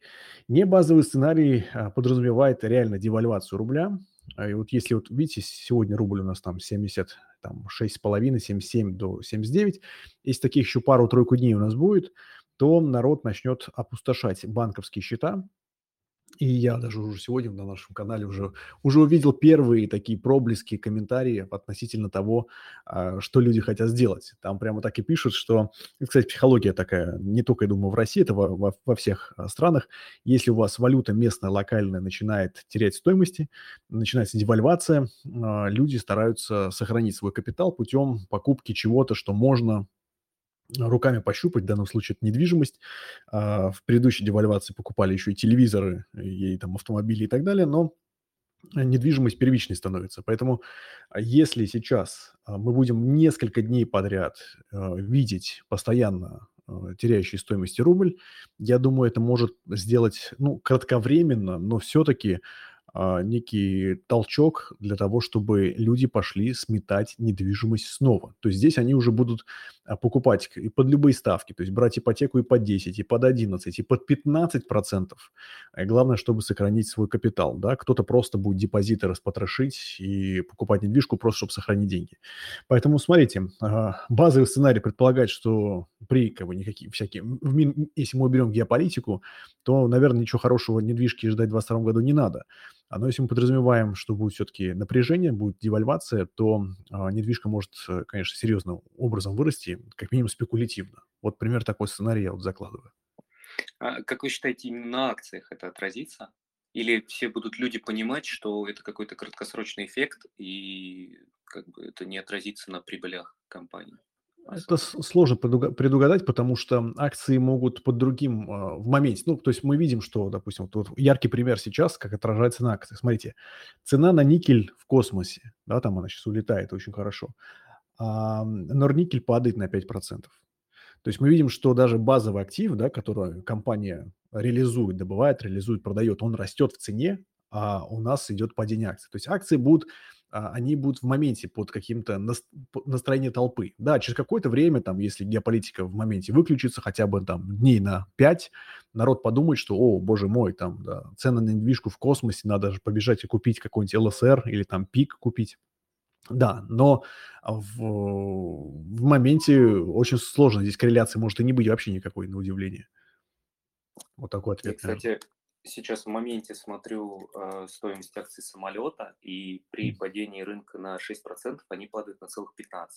Не 0.47 0.65
базовый 0.65 1.03
сценарий 1.03 1.65
а, 1.73 1.89
подразумевает 1.89 2.63
реально 2.63 2.99
девальвацию 2.99 3.57
рубля. 3.57 3.97
А, 4.35 4.47
и 4.47 4.53
вот 4.53 4.71
если 4.71 4.93
вот 4.93 5.09
видите, 5.09 5.41
сегодня 5.41 5.97
рубль 5.97 6.19
у 6.19 6.23
нас 6.23 6.41
там 6.41 6.59
70, 6.59 7.17
там 7.41 7.65
6,5, 7.67 8.37
77 8.39 8.97
до 8.97 9.21
79. 9.21 9.81
Если 10.23 10.41
таких 10.41 10.67
еще 10.67 10.79
пару-тройку 10.79 11.35
дней 11.37 11.55
у 11.55 11.59
нас 11.59 11.73
будет, 11.73 12.11
то 12.61 12.79
народ 12.79 13.23
начнет 13.23 13.69
опустошать 13.73 14.45
банковские 14.45 15.01
счета, 15.01 15.43
и 16.37 16.45
я 16.45 16.77
даже 16.77 17.01
уже 17.01 17.19
сегодня 17.19 17.49
на 17.49 17.65
нашем 17.65 17.95
канале 17.95 18.27
уже, 18.27 18.53
уже 18.83 18.99
увидел 19.01 19.33
первые 19.33 19.87
такие 19.87 20.19
проблески, 20.19 20.77
комментарии 20.77 21.47
относительно 21.49 22.11
того, 22.11 22.49
а, 22.85 23.19
что 23.19 23.39
люди 23.39 23.61
хотят 23.61 23.89
сделать. 23.89 24.33
Там 24.41 24.59
прямо 24.59 24.79
так 24.83 24.99
и 24.99 25.01
пишут, 25.01 25.33
что, 25.33 25.71
кстати, 26.07 26.27
психология 26.27 26.71
такая, 26.73 27.17
не 27.17 27.41
только, 27.41 27.65
я 27.65 27.69
думаю, 27.69 27.89
в 27.89 27.95
России, 27.95 28.21
это 28.21 28.35
во, 28.35 28.55
во, 28.55 28.75
во 28.85 28.95
всех 28.95 29.33
а, 29.37 29.47
странах. 29.47 29.89
Если 30.23 30.51
у 30.51 30.55
вас 30.55 30.77
валюта 30.77 31.13
местная, 31.13 31.49
локальная 31.49 31.99
начинает 31.99 32.63
терять 32.67 32.93
стоимости, 32.93 33.49
начинается 33.89 34.37
девальвация, 34.37 35.07
а, 35.25 35.65
люди 35.67 35.97
стараются 35.97 36.69
сохранить 36.69 37.15
свой 37.15 37.31
капитал 37.31 37.71
путем 37.71 38.19
покупки 38.29 38.73
чего-то, 38.73 39.15
что 39.15 39.33
можно 39.33 39.87
руками 40.79 41.19
пощупать, 41.19 41.63
в 41.63 41.67
данном 41.67 41.85
случае 41.85 42.15
это 42.17 42.25
недвижимость. 42.25 42.79
А, 43.31 43.71
в 43.71 43.83
предыдущей 43.83 44.25
девальвации 44.25 44.73
покупали 44.73 45.13
еще 45.13 45.31
и 45.31 45.35
телевизоры, 45.35 46.05
и 46.13 46.57
там 46.57 46.75
автомобили 46.75 47.25
и 47.25 47.27
так 47.27 47.43
далее, 47.43 47.65
но 47.65 47.93
недвижимость 48.73 49.39
первичной 49.39 49.75
становится. 49.75 50.21
Поэтому 50.23 50.61
а, 51.09 51.19
если 51.19 51.65
сейчас 51.65 52.33
а, 52.45 52.57
мы 52.57 52.73
будем 52.73 53.13
несколько 53.15 53.61
дней 53.61 53.85
подряд 53.85 54.37
видеть 54.71 55.63
постоянно 55.67 56.47
теряющий 56.97 57.37
стоимости 57.37 57.81
рубль, 57.81 58.15
я 58.57 58.77
думаю, 58.77 59.09
это 59.09 59.19
может 59.19 59.57
сделать, 59.67 60.31
ну, 60.37 60.57
кратковременно, 60.59 61.57
но 61.57 61.79
все-таки 61.79 62.39
некий 62.93 63.95
толчок 64.07 64.73
для 64.79 64.95
того, 64.95 65.21
чтобы 65.21 65.73
люди 65.77 66.07
пошли 66.07 66.53
сметать 66.53 67.15
недвижимость 67.17 67.87
снова. 67.87 68.35
То 68.41 68.49
есть 68.49 68.59
здесь 68.59 68.77
они 68.77 68.93
уже 68.93 69.11
будут 69.11 69.45
а, 69.85 69.97
покупать 69.97 70.49
и 70.55 70.69
под 70.69 70.87
любые 70.87 71.13
ставки, 71.13 71.53
то 71.53 71.63
есть 71.63 71.73
брать 71.73 71.97
ипотеку 71.97 72.39
и 72.39 72.43
под 72.43 72.63
10, 72.63 72.99
и 72.99 73.03
под 73.03 73.23
11, 73.23 73.79
и 73.79 73.81
под 73.81 74.05
15 74.05 74.67
процентов. 74.67 75.31
И 75.77 75.85
главное, 75.85 76.17
чтобы 76.17 76.41
сохранить 76.41 76.87
свой 76.87 77.07
капитал. 77.07 77.57
Да? 77.57 77.75
Кто-то 77.75 78.03
просто 78.03 78.37
будет 78.37 78.57
депозиты 78.57 79.07
распотрошить 79.07 79.97
и 79.99 80.41
покупать 80.41 80.81
недвижку 80.81 81.17
просто, 81.17 81.37
чтобы 81.37 81.51
сохранить 81.51 81.89
деньги. 81.89 82.17
Поэтому 82.67 82.99
смотрите, 82.99 83.47
а, 83.61 84.05
базовый 84.09 84.47
сценарий 84.47 84.79
предполагает, 84.79 85.29
что 85.29 85.87
при 86.07 86.29
как 86.29 86.47
бы, 86.47 86.55
никакие 86.55 86.91
всякие, 86.91 87.23
если 87.95 88.17
мы 88.17 88.25
уберем 88.25 88.51
геополитику, 88.51 89.23
то, 89.63 89.87
наверное, 89.87 90.21
ничего 90.21 90.39
хорошего 90.39 90.79
недвижки 90.79 91.27
ждать 91.27 91.47
в 91.47 91.51
2022 91.51 91.79
году 91.79 91.99
не 92.01 92.13
надо. 92.13 92.43
А, 92.91 92.99
но 92.99 93.07
если 93.07 93.21
мы 93.21 93.29
подразумеваем, 93.29 93.95
что 93.95 94.15
будет 94.15 94.33
все-таки 94.33 94.73
напряжение, 94.73 95.31
будет 95.31 95.57
девальвация, 95.59 96.25
то 96.25 96.65
а, 96.91 97.09
недвижка 97.09 97.47
может, 97.47 97.71
э, 97.87 98.03
конечно, 98.05 98.37
серьезным 98.37 98.81
образом 98.97 99.33
вырасти, 99.37 99.79
как 99.95 100.11
минимум 100.11 100.27
спекулятивно. 100.27 101.03
Вот 101.21 101.37
пример 101.37 101.63
такой 101.63 101.87
сценарий 101.87 102.23
я 102.23 102.33
вот 102.33 102.41
закладываю. 102.41 102.91
А 103.79 104.03
как 104.03 104.23
вы 104.23 104.29
считаете, 104.29 104.67
именно 104.67 104.87
на 104.87 105.09
акциях 105.11 105.53
это 105.53 105.67
отразится? 105.67 106.33
Или 106.73 106.99
все 107.07 107.29
будут 107.29 107.57
люди 107.59 107.79
понимать, 107.79 108.25
что 108.25 108.67
это 108.67 108.83
какой-то 108.83 109.15
краткосрочный 109.15 109.85
эффект, 109.85 110.25
и 110.37 111.17
как 111.45 111.69
бы 111.69 111.85
это 111.85 112.05
не 112.05 112.17
отразится 112.17 112.71
на 112.71 112.81
прибылях 112.81 113.37
компании? 113.47 113.99
Это 114.49 114.77
сложно 114.77 115.35
предугадать, 115.37 116.25
потому 116.25 116.55
что 116.55 116.93
акции 116.97 117.37
могут 117.37 117.83
под 117.83 117.97
другим 117.97 118.51
а, 118.51 118.75
в 118.75 118.87
моменте. 118.87 119.23
Ну, 119.25 119.37
то 119.37 119.49
есть 119.49 119.63
мы 119.63 119.77
видим, 119.77 120.01
что, 120.01 120.29
допустим, 120.29 120.69
вот, 120.73 120.89
яркий 120.97 121.27
пример 121.27 121.59
сейчас, 121.59 121.97
как 121.97 122.13
отражается 122.13 122.63
на 122.63 122.73
акциях. 122.73 122.99
Смотрите, 122.99 123.35
цена 123.83 124.11
на 124.11 124.23
никель 124.23 124.71
в 124.77 124.85
космосе, 124.87 125.53
да, 125.65 125.79
там 125.79 125.97
она 125.99 126.09
сейчас 126.09 126.25
улетает 126.25 126.73
очень 126.73 126.91
хорошо, 126.91 127.29
а 127.97 128.43
Норникель 128.43 129.21
падает 129.21 129.57
на 129.57 129.67
5%. 129.67 130.23
То 131.03 131.07
есть 131.07 131.19
мы 131.19 131.29
видим, 131.29 131.49
что 131.49 131.73
даже 131.73 131.97
базовый 131.97 132.43
актив, 132.43 132.73
да, 132.73 132.89
который 132.89 133.41
компания 133.43 134.11
реализует, 134.31 134.97
добывает, 134.97 135.41
реализует, 135.41 135.83
продает, 135.83 136.21
он 136.23 136.35
растет 136.35 136.73
в 136.73 136.77
цене, 136.77 137.23
а 137.49 137.85
у 137.85 137.99
нас 137.99 138.29
идет 138.31 138.55
падение 138.55 138.89
акций. 138.89 139.09
То 139.11 139.17
есть 139.17 139.27
акции 139.27 139.55
будут 139.55 139.87
они 140.31 140.75
будут 140.75 141.01
в 141.01 141.05
моменте 141.05 141.47
под 141.47 141.71
каким-то 141.71 142.19
настроением 142.85 143.33
толпы. 143.33 143.73
Да, 143.77 143.99
через 143.99 144.15
какое-то 144.15 144.49
время, 144.49 144.81
там, 144.81 144.99
если 144.99 145.25
геополитика 145.25 145.83
в 145.85 145.93
моменте 145.93 146.33
выключится, 146.33 146.81
хотя 146.81 147.05
бы 147.05 147.23
там 147.25 147.57
дней 147.57 147.79
на 147.79 148.07
5, 148.15 148.51
народ 148.93 149.23
подумает, 149.23 149.59
что, 149.59 149.77
о, 149.77 149.99
боже 149.99 150.27
мой, 150.27 150.53
там, 150.53 150.83
да, 150.83 151.03
цены 151.17 151.41
на 151.41 151.49
недвижку 151.49 151.89
в 151.89 151.97
космосе, 151.97 152.47
надо 152.47 152.71
же 152.71 152.79
побежать 152.81 153.23
и 153.23 153.27
купить 153.27 153.59
какой-нибудь 153.59 154.13
ЛСР 154.13 154.43
или 154.47 154.63
там 154.63 154.85
ПИК 154.85 155.17
купить. 155.19 155.57
Да, 156.29 156.65
но 156.69 157.03
в, 157.43 157.77
в 157.77 159.01
моменте 159.01 159.59
очень 159.59 160.17
сложно. 160.17 160.61
Здесь 160.61 160.77
корреляции 160.77 161.19
может 161.19 161.39
и 161.39 161.43
не 161.43 161.51
быть 161.51 161.67
вообще 161.67 161.91
никакой, 161.91 162.27
на 162.27 162.37
удивление. 162.37 162.87
Вот 164.17 164.31
такой 164.31 164.55
ответ. 164.55 164.75
И, 164.75 164.77
кстати, 164.77 165.19
сейчас 165.63 166.05
в 166.05 166.09
моменте 166.09 166.55
смотрю 166.55 167.29
э, 167.33 167.67
стоимость 167.67 168.15
акций 168.17 168.43
самолета, 168.43 169.15
и 169.21 169.65
при 169.69 169.93
падении 169.93 170.41
рынка 170.41 170.77
на 170.77 170.97
6% 170.97 171.59
они 171.69 171.87
падают 171.87 172.21
на 172.21 172.27
целых 172.27 172.53
15%. 172.59 172.87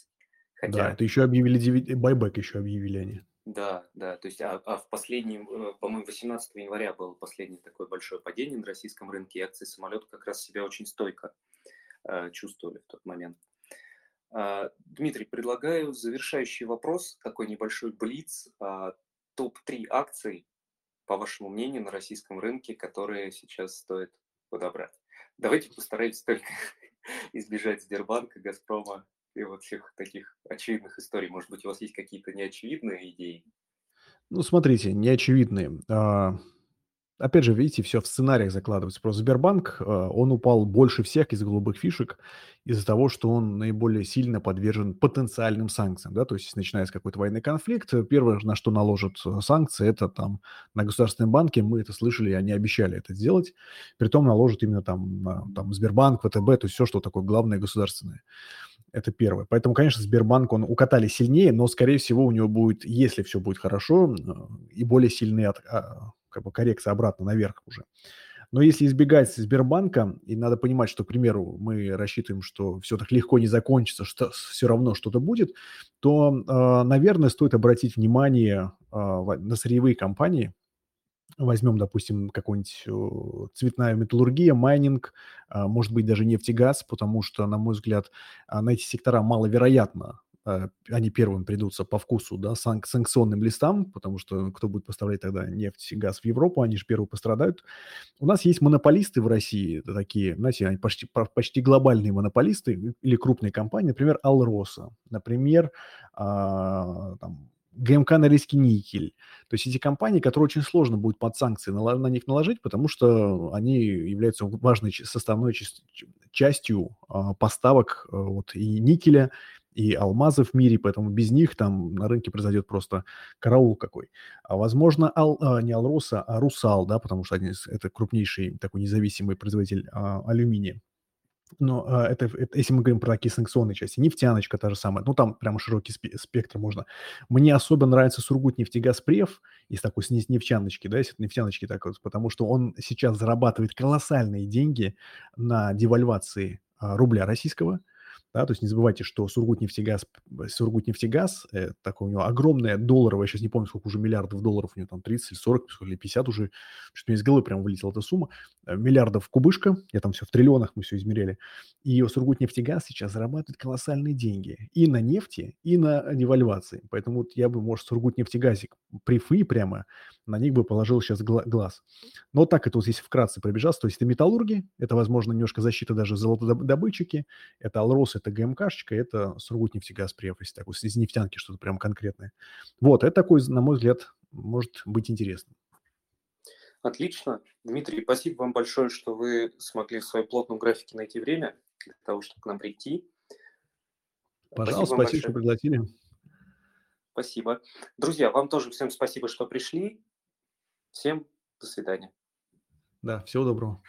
Хотя... 0.55 0.73
Да, 0.73 0.93
это 0.93 1.05
еще 1.05 1.23
объявили, 1.23 1.59
дивид... 1.59 1.99
байбек 1.99 2.37
еще 2.37 2.59
объявили 2.59 2.99
они. 2.99 3.21
Да, 3.45 3.87
да, 3.93 4.17
то 4.17 4.29
есть, 4.29 4.41
а, 4.41 4.63
а 4.65 4.79
в 4.79 4.89
последнем, 4.89 5.49
э, 5.51 5.75
по-моему, 5.79 6.07
18 6.07 6.55
января 6.55 6.95
было 6.95 7.13
последнее 7.13 7.61
такое 7.61 7.87
большое 7.87 8.21
падение 8.21 8.59
на 8.59 8.65
российском 8.65 9.11
рынке, 9.11 9.41
и 9.41 9.43
акции 9.43 9.67
самолета 9.67 10.07
как 10.11 10.27
раз 10.27 10.43
себя 10.43 10.65
очень 10.65 10.87
стойко 10.87 11.35
э, 12.09 12.31
чувствовали 12.31 12.79
в 12.79 12.87
тот 12.87 13.05
момент. 13.05 13.37
Э, 14.35 14.71
Дмитрий, 14.79 15.27
предлагаю 15.27 15.93
завершающий 15.93 16.65
вопрос, 16.65 17.19
такой 17.23 17.47
небольшой 17.47 17.93
блиц, 17.93 18.49
э, 18.61 18.93
топ-3 19.35 19.87
акций, 19.91 20.47
по 21.07 21.17
вашему 21.17 21.49
мнению, 21.51 21.83
на 21.83 21.91
российском 21.91 22.39
рынке, 22.39 22.75
которые 22.75 23.33
сейчас 23.33 23.77
стоит 23.79 24.13
подобрать? 24.51 24.95
Давайте 25.39 25.75
постараемся 25.75 26.25
только 26.25 26.47
избежать 27.33 27.83
Сбербанка, 27.83 28.41
Газпрома 28.41 29.07
и 29.35 29.43
вот 29.43 29.63
всех 29.63 29.93
таких 29.97 30.37
очевидных 30.49 30.99
историй. 30.99 31.29
Может 31.29 31.51
быть, 31.51 31.65
у 31.65 31.69
вас 31.69 31.81
есть 31.81 31.95
какие-то 31.95 32.33
неочевидные 32.33 33.11
идеи? 33.11 33.45
Ну, 34.31 34.43
смотрите, 34.43 34.93
неочевидные. 34.93 35.81
А, 37.19 37.25
Опять 37.27 37.45
же, 37.45 37.55
видите, 37.55 37.83
все 37.83 38.01
в 38.01 38.07
сценариях 38.07 38.53
закладывается. 38.53 39.01
Просто 39.01 39.23
Сбербанк, 39.23 39.77
э, 39.81 39.85
он 39.85 40.33
упал 40.33 40.65
больше 40.67 41.03
всех 41.03 41.33
из 41.33 41.43
голубых 41.43 41.77
фишек 41.77 42.19
из-за 42.67 42.85
того, 42.87 43.09
что 43.09 43.31
он 43.31 43.59
наиболее 43.59 44.05
сильно 44.05 44.41
подвержен 44.41 44.95
потенциальным 44.95 45.69
санкциям, 45.69 46.15
да, 46.15 46.25
то 46.25 46.35
есть 46.35 46.57
начиная 46.57 46.87
с 46.87 46.91
какой-то 46.91 47.19
военный 47.19 47.43
конфликт, 47.43 47.93
первое, 48.09 48.39
на 48.43 48.57
что 48.57 48.71
наложат 48.71 49.17
э, 49.27 49.41
санкции, 49.43 49.87
это 49.89 50.09
там 50.09 50.41
на 50.75 50.85
государственные 50.85 51.31
банки, 51.31 51.61
мы 51.61 51.81
это 51.81 51.93
слышали, 51.93 52.33
они 52.33 52.53
обещали 52.53 52.97
это 52.97 53.15
сделать, 53.15 53.53
притом 53.99 54.25
наложат 54.25 54.63
именно 54.63 54.83
там, 54.83 55.23
на, 55.23 55.45
там 55.55 55.75
Сбербанк, 55.75 56.23
ВТБ, 56.23 56.47
то 56.47 56.65
есть 56.65 56.75
все, 56.75 56.87
что 56.87 57.01
такое 57.01 57.23
главное 57.23 57.59
государственное. 57.59 58.23
Это 58.93 59.11
первое. 59.11 59.45
Поэтому, 59.49 59.75
конечно, 59.75 60.03
Сбербанк, 60.03 60.53
он 60.53 60.63
укатали 60.63 61.09
сильнее, 61.09 61.53
но, 61.53 61.67
скорее 61.67 61.99
всего, 61.99 62.25
у 62.25 62.31
него 62.31 62.49
будет, 62.49 62.85
если 62.85 63.23
все 63.23 63.41
будет 63.41 63.59
хорошо, 63.59 64.15
э, 64.15 64.33
и 64.71 64.85
более 64.85 65.11
сильные 65.11 65.49
от, 65.49 65.61
а, 65.71 66.13
как 66.35 66.43
бы 66.43 66.51
коррекция 66.53 66.91
обратно 66.93 67.25
наверх 67.25 67.63
уже. 67.67 67.85
Но 68.51 68.61
если 68.61 68.87
избегать 68.87 69.35
Сбербанка, 69.35 70.17
и 70.27 70.37
надо 70.37 70.57
понимать, 70.57 70.91
что, 70.91 71.05
к 71.05 71.09
примеру, 71.09 71.57
мы 71.59 71.97
рассчитываем, 71.97 72.43
что 72.43 72.79
все 72.81 72.97
так 72.97 73.11
легко 73.13 73.39
не 73.39 73.47
закончится, 73.47 74.05
что 74.05 74.31
все 74.31 74.67
равно 74.67 74.95
что-то 74.95 75.21
будет, 75.21 75.55
то, 76.01 76.33
э, 76.37 76.83
наверное, 76.87 77.31
стоит 77.31 77.55
обратить 77.55 77.97
внимание 77.97 78.73
э, 78.93 78.97
на 78.97 79.57
сырьевые 79.57 79.95
компании. 79.97 80.53
Возьмем, 81.39 81.79
допустим, 81.79 82.31
какую-нибудь 82.31 83.51
цветная 83.55 83.95
металлургия, 83.95 84.55
майнинг, 84.55 85.13
может 85.53 85.93
быть, 85.93 86.07
даже 86.07 86.25
нефтегаз, 86.25 86.85
потому 86.85 87.23
что, 87.23 87.47
на 87.47 87.59
мой 87.59 87.75
взгляд, 87.75 88.13
на 88.49 88.71
эти 88.71 88.83
сектора 88.83 89.21
маловероятно 89.23 90.21
они 90.45 91.11
первым 91.11 91.45
придутся 91.45 91.85
по 91.85 91.99
вкусу, 91.99 92.37
да, 92.37 92.55
санк 92.55 92.87
санкционным 92.87 93.43
листам, 93.43 93.87
потому 93.87 94.19
что 94.19 94.51
кто 94.53 94.69
будет 94.69 94.85
поставлять 94.85 95.21
тогда 95.21 95.47
нефть, 95.47 95.95
газ 95.97 96.21
в 96.21 96.25
Европу, 96.25 96.61
они 96.61 96.77
же 96.77 96.85
первые 96.87 97.09
пострадают. 97.09 97.65
У 98.21 98.27
нас 98.27 98.45
есть 98.45 98.61
монополисты 98.61 99.23
в 99.23 99.27
России, 99.27 99.81
такие, 99.81 100.37
знаете, 100.37 100.67
они 100.67 100.77
почти, 100.77 101.09
почти 101.35 101.63
глобальные 101.63 102.13
монополисты 102.13 102.95
или 103.01 103.17
крупные 103.17 103.53
компании, 103.53 103.89
например, 103.89 104.19
Алроса, 104.23 104.91
например, 105.09 105.71
а, 106.13 107.17
там, 107.21 107.49
ГМК 107.77 108.13
Норильский 108.13 108.59
никель. 108.59 109.15
То 109.49 109.55
есть 109.55 109.67
эти 109.67 109.79
компании, 109.79 110.21
которые 110.21 110.45
очень 110.45 110.63
сложно 110.63 110.97
будет 110.97 111.19
под 111.19 111.37
санкции 111.37 111.71
на, 111.71 111.97
на 111.97 112.07
них 112.07 112.27
наложить, 112.27 112.63
потому 112.63 112.89
что 112.89 113.53
они 113.53 113.79
являются 113.79 114.47
важной 114.47 114.93
составной 114.93 115.55
частью 116.31 116.97
а, 117.09 117.35
поставок 117.35 118.07
а, 118.11 118.17
вот, 118.17 118.55
и 118.55 118.81
никеля, 118.81 119.31
и 119.75 119.95
алмазы 119.95 120.45
в 120.45 120.55
мире, 120.55 120.79
поэтому 120.79 121.11
без 121.11 121.31
них 121.31 121.57
там 121.57 121.95
на 121.95 122.09
рынке 122.09 122.31
произойдет 122.31 122.67
просто 122.67 123.05
караул 123.39 123.77
какой. 123.77 124.09
А 124.45 124.57
возможно, 124.57 125.13
ал, 125.15 125.37
а, 125.41 125.61
не 125.61 125.73
Алроса, 125.73 126.23
а 126.23 126.41
Русал, 126.41 126.87
да, 126.87 126.99
потому 126.99 127.25
что 127.25 127.35
они, 127.35 127.53
это 127.69 127.91
крупнейший 127.91 128.57
такой 128.59 128.81
независимый 128.83 129.37
производитель 129.37 129.89
а, 129.93 130.23
алюминия. 130.27 130.81
Но 131.59 131.85
а, 131.87 132.07
это, 132.07 132.27
это, 132.27 132.57
если 132.57 132.73
мы 132.73 132.83
говорим 132.83 133.01
про 133.01 133.13
такие 133.13 133.33
санкционные 133.33 133.75
части, 133.75 134.01
нефтяночка 134.01 134.59
та 134.59 134.71
же 134.71 134.77
самая, 134.77 135.05
ну 135.05 135.15
там 135.15 135.35
прямо 135.35 135.59
широкий 135.59 135.93
спектр 136.17 136.59
можно. 136.59 136.87
Мне 137.29 137.55
особо 137.55 137.87
нравится 137.87 138.21
Сургут 138.21 138.59
нефтегазпрев 138.59 139.41
из 139.69 139.81
такой 139.81 140.05
с 140.05 140.11
нефтяночки, 140.11 140.89
да, 140.89 140.99
если 140.99 141.15
нефтяночки 141.19 141.67
так 141.67 141.85
вот, 141.85 142.01
потому 142.01 142.31
что 142.31 142.47
он 142.47 142.75
сейчас 142.79 143.19
зарабатывает 143.19 143.75
колоссальные 143.75 144.47
деньги 144.47 144.97
на 145.37 145.75
девальвации 145.75 146.61
а, 146.79 146.97
рубля 146.97 147.27
российского– 147.27 147.81
да, 148.35 148.45
то 148.47 148.53
есть 148.53 148.63
не 148.63 148.69
забывайте, 148.69 149.05
что 149.05 149.29
Сургутнефтегаз, 149.29 150.07
Сургутнефтегаз, 150.49 151.47
э, 151.53 151.71
такое 151.83 152.09
у 152.09 152.11
него 152.11 152.25
огромное 152.25 152.77
долларовое, 152.77 153.27
сейчас 153.29 153.43
не 153.43 153.49
помню, 153.49 153.69
сколько 153.69 153.87
уже 153.87 153.99
миллиардов 153.99 154.43
долларов 154.43 154.73
у 154.75 154.81
него, 154.81 154.89
там 154.89 155.03
30 155.03 155.33
или 155.33 155.39
40 155.39 155.67
или 155.83 155.97
50 155.97 156.29
уже, 156.29 156.51
что-то 156.93 157.13
мне 157.13 157.17
из 157.17 157.23
головы 157.23 157.43
прям 157.43 157.63
вылетела 157.63 157.91
эта 157.93 158.01
сумма, 158.01 158.29
э, 158.67 158.77
миллиардов 158.77 159.29
кубышка, 159.29 159.77
я 159.93 160.01
там 160.01 160.13
все 160.13 160.27
в 160.27 160.31
триллионах 160.31 160.73
мы 160.75 160.83
все 160.83 160.97
измеряли, 160.97 161.39
и 161.85 162.03
Сургутнефтегаз 162.03 162.87
сейчас 162.87 163.13
зарабатывает 163.13 163.57
колоссальные 163.57 164.15
деньги 164.15 164.69
и 164.73 164.89
на 164.89 165.01
нефти, 165.01 165.57
и 165.63 165.77
на 165.77 166.15
девальвации, 166.15 166.83
поэтому 166.91 167.19
вот 167.19 167.31
я 167.37 167.49
бы, 167.49 167.61
может, 167.63 167.87
Сургутнефтегазик 167.87 168.75
при 169.05 169.19
ФИ 169.19 169.45
прямо 169.45 169.85
на 170.27 170.39
них 170.39 170.53
бы 170.55 170.65
положил 170.65 171.01
сейчас 171.01 171.23
глаз. 171.23 171.83
Но 172.33 172.47
так 172.47 172.67
это 172.67 172.79
вот 172.79 172.85
здесь 172.85 172.99
вкратце 173.01 173.41
пробежался. 173.41 173.81
То 173.81 173.87
есть 173.89 173.99
это 173.99 174.07
металлурги, 174.07 174.67
это, 174.79 174.97
возможно, 174.97 175.33
немножко 175.33 175.61
защита 175.61 175.95
даже 175.95 176.17
золотодобытчики, 176.17 177.27
это 177.61 177.81
Алрос, 177.81 178.17
ГМКшечка, 178.31 178.95
это 178.95 179.39
Сургутнефтегазпрев, 179.39 180.41
если 180.41 180.55
так 180.55 180.69
из 180.69 180.97
нефтянки 180.97 181.39
что-то 181.39 181.59
прям 181.59 181.79
конкретное. 181.79 182.33
Вот, 182.81 183.05
это 183.05 183.13
такой, 183.13 183.41
на 183.49 183.61
мой 183.61 183.77
взгляд, 183.77 184.15
может 184.33 184.83
быть 184.85 185.11
интересным. 185.11 185.57
Отлично. 186.83 187.41
Дмитрий, 187.65 188.03
спасибо 188.03 188.43
вам 188.43 188.53
большое, 188.53 188.91
что 188.91 189.15
вы 189.15 189.55
смогли 189.59 190.01
в 190.01 190.05
своем 190.05 190.27
плотном 190.27 190.59
графике 190.59 190.97
найти 190.97 191.19
время 191.19 191.57
для 191.85 191.95
того, 192.05 192.21
чтобы 192.21 192.43
к 192.43 192.47
нам 192.47 192.59
прийти. 192.59 193.09
Пожалуйста, 194.51 194.95
спасибо, 194.95 195.03
спасибо 195.03 195.23
что 195.23 195.33
пригласили. 195.33 195.81
Спасибо. 197.13 197.61
Друзья, 197.97 198.31
вам 198.31 198.49
тоже 198.49 198.71
всем 198.71 198.91
спасибо, 198.91 199.29
что 199.29 199.47
пришли. 199.47 200.03
Всем 200.91 201.27
до 201.61 201.67
свидания. 201.67 202.13
Да, 203.03 203.23
всего 203.23 203.45
доброго. 203.45 203.81